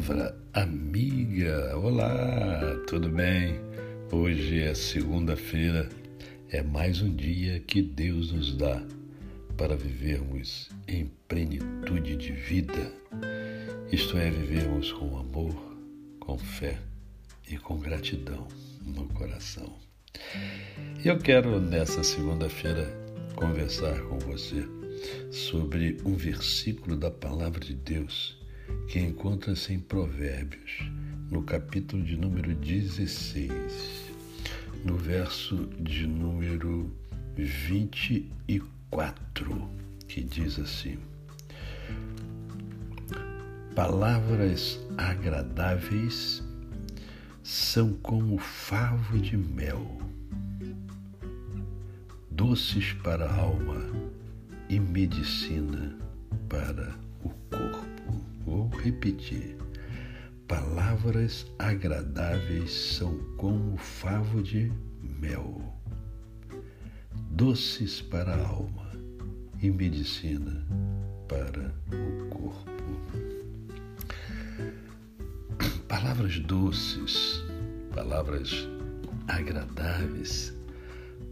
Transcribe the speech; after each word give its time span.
Palavra 0.00 0.34
amiga. 0.54 1.76
Olá, 1.76 2.74
tudo 2.86 3.10
bem? 3.10 3.60
Hoje 4.10 4.62
é 4.62 4.74
segunda-feira, 4.74 5.90
é 6.48 6.62
mais 6.62 7.02
um 7.02 7.14
dia 7.14 7.60
que 7.60 7.82
Deus 7.82 8.32
nos 8.32 8.56
dá 8.56 8.82
para 9.58 9.76
vivermos 9.76 10.70
em 10.88 11.10
plenitude 11.28 12.16
de 12.16 12.32
vida, 12.32 12.90
isto 13.92 14.16
é, 14.16 14.30
vivermos 14.30 14.90
com 14.90 15.18
amor, 15.18 15.54
com 16.18 16.38
fé 16.38 16.78
e 17.46 17.58
com 17.58 17.78
gratidão 17.78 18.48
no 18.82 19.06
coração. 19.08 19.76
Eu 21.04 21.18
quero 21.18 21.60
nessa 21.60 22.02
segunda-feira 22.02 22.90
conversar 23.36 24.00
com 24.04 24.18
você 24.18 24.66
sobre 25.30 25.98
um 26.06 26.14
versículo 26.14 26.96
da 26.96 27.10
palavra 27.10 27.60
de 27.60 27.74
Deus 27.74 28.39
que 28.88 28.98
encontra-se 28.98 29.72
em 29.72 29.78
Provérbios, 29.78 30.90
no 31.30 31.42
capítulo 31.42 32.02
de 32.02 32.16
número 32.16 32.54
16, 32.54 34.10
no 34.84 34.96
verso 34.96 35.68
de 35.78 36.06
número 36.06 36.90
24, 37.36 39.70
que 40.08 40.22
diz 40.22 40.58
assim: 40.58 40.98
Palavras 43.74 44.80
agradáveis 44.98 46.42
são 47.42 47.94
como 47.94 48.38
favo 48.38 49.18
de 49.18 49.36
mel, 49.36 49.98
doces 52.30 52.92
para 52.94 53.26
a 53.26 53.36
alma 53.36 53.80
e 54.68 54.78
medicina 54.78 55.96
para. 56.48 56.92
Vou 56.92 57.09
repetir. 58.82 59.56
Palavras 60.48 61.46
agradáveis 61.58 62.72
são 62.72 63.16
como 63.36 63.76
favo 63.76 64.42
de 64.42 64.72
mel, 65.20 65.62
doces 67.30 68.02
para 68.02 68.34
a 68.34 68.46
alma 68.48 68.90
e 69.62 69.70
medicina 69.70 70.66
para 71.28 71.72
o 71.94 72.28
corpo. 72.28 72.66
Palavras 75.86 76.38
doces, 76.40 77.44
palavras 77.94 78.68
agradáveis, 79.28 80.52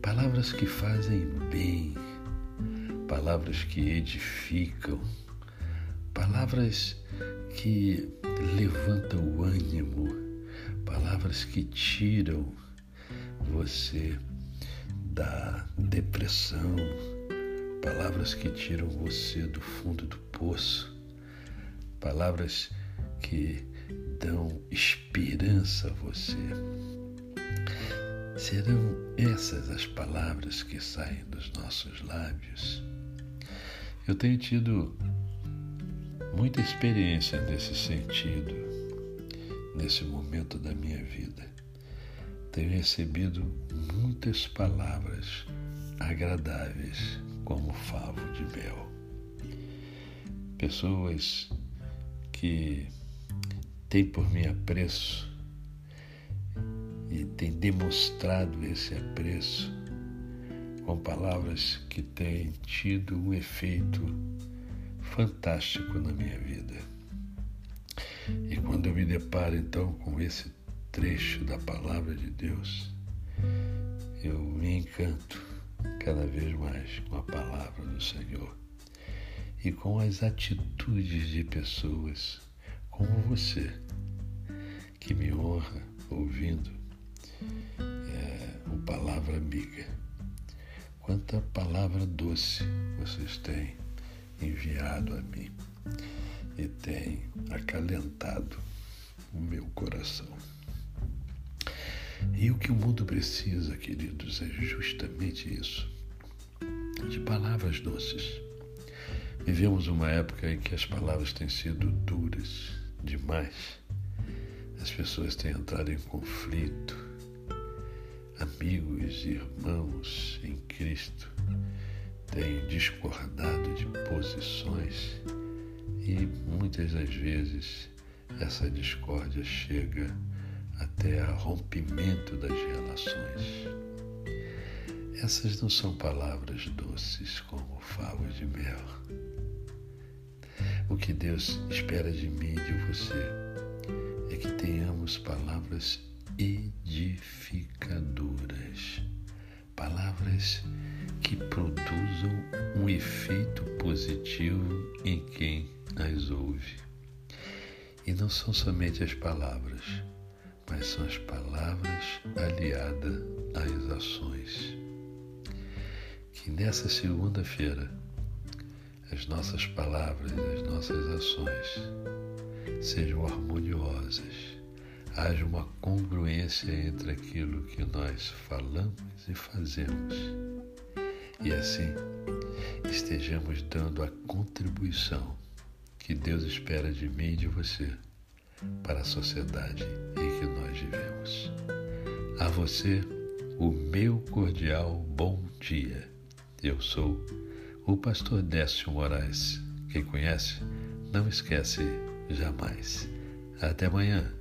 palavras 0.01 0.53
que 0.53 0.67
fazem 0.67 1.27
bem 1.51 1.95
palavras 3.09 3.65
que 3.65 3.81
edificam, 3.81 5.01
palavras 6.19 6.97
que 7.55 8.13
levantam 8.57 9.21
o 9.37 9.45
ânimo, 9.45 10.09
palavras 10.85 11.45
que 11.45 11.63
tiram 11.63 12.53
você 13.41 14.19
da 15.13 15.65
depressão, 15.79 16.75
palavras 17.81 18.35
que 18.35 18.51
tiram 18.51 18.89
você 18.89 19.43
do 19.43 19.61
fundo 19.61 20.07
do 20.07 20.19
poço, 20.33 20.93
palavras 22.01 22.69
que 23.23 23.65
dão 24.19 24.61
esperança 24.73 25.87
a 25.87 25.93
você. 25.93 26.37
Serão 28.37 28.97
essas 29.17 29.71
as 29.71 29.87
palavras 29.87 30.65
que 30.65 30.81
saem 30.81 31.25
dos 31.27 31.53
nossos 31.53 32.03
lábios 32.03 32.83
eu 34.09 34.15
tenho 34.15 34.39
tido 34.39 34.97
muita 36.37 36.61
experiência 36.61 37.41
nesse 37.43 37.75
sentido, 37.75 38.55
nesse 39.75 40.05
momento 40.05 40.59
da 40.59 40.75
minha 40.75 41.03
vida. 41.05 41.47
Tenho 42.53 42.71
recebido 42.71 43.45
muitas 43.93 44.47
palavras 44.47 45.47
agradáveis, 46.01 47.19
como 47.45 47.73
favo 47.73 48.21
de 48.33 48.43
mel. 48.57 48.89
Pessoas 50.59 51.51
que 52.33 52.89
têm 53.89 54.05
por 54.05 54.29
mim 54.31 54.47
apreço 54.47 55.29
e 57.11 57.25
têm 57.25 57.53
demonstrado 57.53 58.65
esse 58.65 58.95
apreço 58.95 59.73
com 60.85 60.99
palavras 60.99 61.77
que 61.89 62.03
têm 62.03 62.53
tido 62.65 63.17
um 63.17 63.35
efeito 63.35 64.03
fantástico 65.01 65.99
na 65.99 66.13
minha 66.13 66.39
vida. 66.39 66.75
E 68.51 68.57
quando 68.57 68.87
eu 68.87 68.95
me 68.95 69.05
deparo 69.05 69.57
então 69.57 69.93
com 69.95 70.21
esse 70.21 70.53
trecho 70.93 71.45
da 71.45 71.59
palavra 71.59 72.15
de 72.15 72.31
Deus, 72.31 72.93
eu 74.23 74.39
me 74.39 74.79
encanto 74.79 75.43
cada 76.01 76.27
vez 76.27 76.53
mais 76.59 76.99
com 77.09 77.17
a 77.17 77.23
palavra 77.23 77.85
do 77.87 78.01
Senhor 78.03 78.57
e 79.65 79.73
com 79.73 79.99
as 79.99 80.23
atitudes 80.23 81.29
de 81.29 81.45
pessoas 81.45 82.41
como 82.91 83.11
você, 83.23 83.73
que 84.99 85.15
me 85.15 85.33
honra 85.33 85.83
ouvindo 86.11 86.71
é, 87.79 88.69
o 88.73 88.79
Palavra 88.79 89.37
Amiga. 89.37 89.87
Quanta 91.01 91.41
palavra 91.55 92.05
doce 92.05 92.65
vocês 92.99 93.39
têm 93.39 93.77
enviado 94.41 95.15
a 95.15 95.23
mim 95.23 95.51
e 96.57 96.67
têm 96.67 97.23
acalentado 97.51 98.59
o 99.33 99.41
meu 99.41 99.65
coração. 99.75 100.29
E 102.35 102.51
o 102.51 102.59
que 102.59 102.73
o 102.73 102.75
mundo 102.75 103.05
precisa, 103.05 103.77
queridos, 103.77 104.43
é 104.43 104.47
justamente 104.47 105.53
isso: 105.53 105.89
de 107.09 107.21
palavras 107.21 107.81
doces. 107.81 108.41
Vivemos 109.45 109.87
uma 109.87 110.11
época 110.11 110.51
em 110.51 110.59
que 110.59 110.75
as 110.75 110.85
palavras 110.85 111.33
têm 111.33 111.49
sido 111.49 111.91
duras 111.91 112.73
demais. 113.03 113.79
As 114.81 114.91
pessoas 114.91 115.37
têm 115.37 115.53
entrado 115.53 115.93
em 115.93 115.99
conflito, 115.99 116.97
amigos 118.39 119.25
irmãos 119.25 120.41
em 120.43 120.57
Cristo 120.69 121.31
têm 122.31 122.67
discordado 122.67 123.75
de 123.75 123.87
posições 124.09 125.21
e 126.01 126.27
muitas 126.47 126.93
das 126.93 127.09
vezes 127.09 127.89
essa 128.41 128.71
discórdia 128.71 129.45
chega 129.45 130.17
até 130.79 131.21
a 131.21 131.33
rompimento 131.33 132.37
das 132.37 132.53
relações. 132.53 133.67
Essas 135.23 135.61
não 135.61 135.69
são 135.69 135.95
palavras 135.97 136.67
doces 136.71 137.41
como 137.41 137.79
favos 137.81 138.35
de 138.37 138.47
mel. 138.47 138.81
O 140.89 140.97
que 140.97 141.13
Deus 141.13 141.61
espera 141.71 142.11
de 142.11 142.27
mim 142.29 142.53
e 142.53 142.55
de 142.55 142.73
você 142.87 143.29
é 144.31 144.37
que 144.37 144.51
tenhamos 144.53 145.19
palavras 145.19 146.01
edificadoras, 146.39 149.03
palavras 149.79 150.65
que 151.21 151.37
produzam 151.37 152.33
um 152.77 152.89
efeito 152.89 153.63
positivo 153.79 154.93
em 155.05 155.21
quem 155.27 155.71
as 155.97 156.31
ouve. 156.31 156.77
E 158.05 158.13
não 158.13 158.29
são 158.29 158.53
somente 158.53 159.05
as 159.05 159.15
palavras, 159.15 159.81
mas 160.69 160.85
são 160.85 161.07
as 161.07 161.17
palavras 161.19 162.05
aliadas 162.37 163.23
às 163.55 163.97
ações. 163.97 164.77
Que 166.33 166.51
nessa 166.51 166.89
segunda-feira 166.89 167.89
as 169.13 169.27
nossas 169.29 169.65
palavras, 169.69 170.33
as 170.33 170.63
nossas 170.65 171.07
ações 171.07 171.67
sejam 172.83 173.25
harmoniosas 173.25 174.58
haja 175.19 175.45
uma 175.45 175.65
congruência 175.81 176.71
entre 176.71 177.11
aquilo 177.11 177.65
que 177.65 177.85
nós 177.85 178.29
falamos 178.49 179.03
e 179.29 179.35
fazemos. 179.35 180.15
E 181.41 181.53
assim 181.53 181.93
estejamos 182.89 183.63
dando 183.63 184.05
a 184.05 184.09
contribuição 184.29 185.37
que 185.99 186.15
Deus 186.15 186.45
espera 186.45 186.93
de 186.93 187.09
mim 187.09 187.33
e 187.33 187.37
de 187.37 187.49
você 187.49 187.91
para 188.85 189.01
a 189.01 189.05
sociedade 189.05 189.85
em 190.17 190.39
que 190.39 190.47
nós 190.47 190.79
vivemos. 190.79 191.53
A 192.39 192.49
você, 192.49 193.01
o 193.59 193.73
meu 193.73 194.21
cordial 194.31 195.05
bom 195.17 195.43
dia. 195.59 196.09
Eu 196.63 196.81
sou 196.81 197.21
o 197.85 197.97
pastor 197.97 198.41
Décio 198.41 198.93
Moraes. 198.93 199.61
Quem 199.91 200.05
conhece, 200.05 200.63
não 201.13 201.29
esquece 201.29 201.83
jamais. 202.31 203.09
Até 203.61 203.87
amanhã 203.87 204.38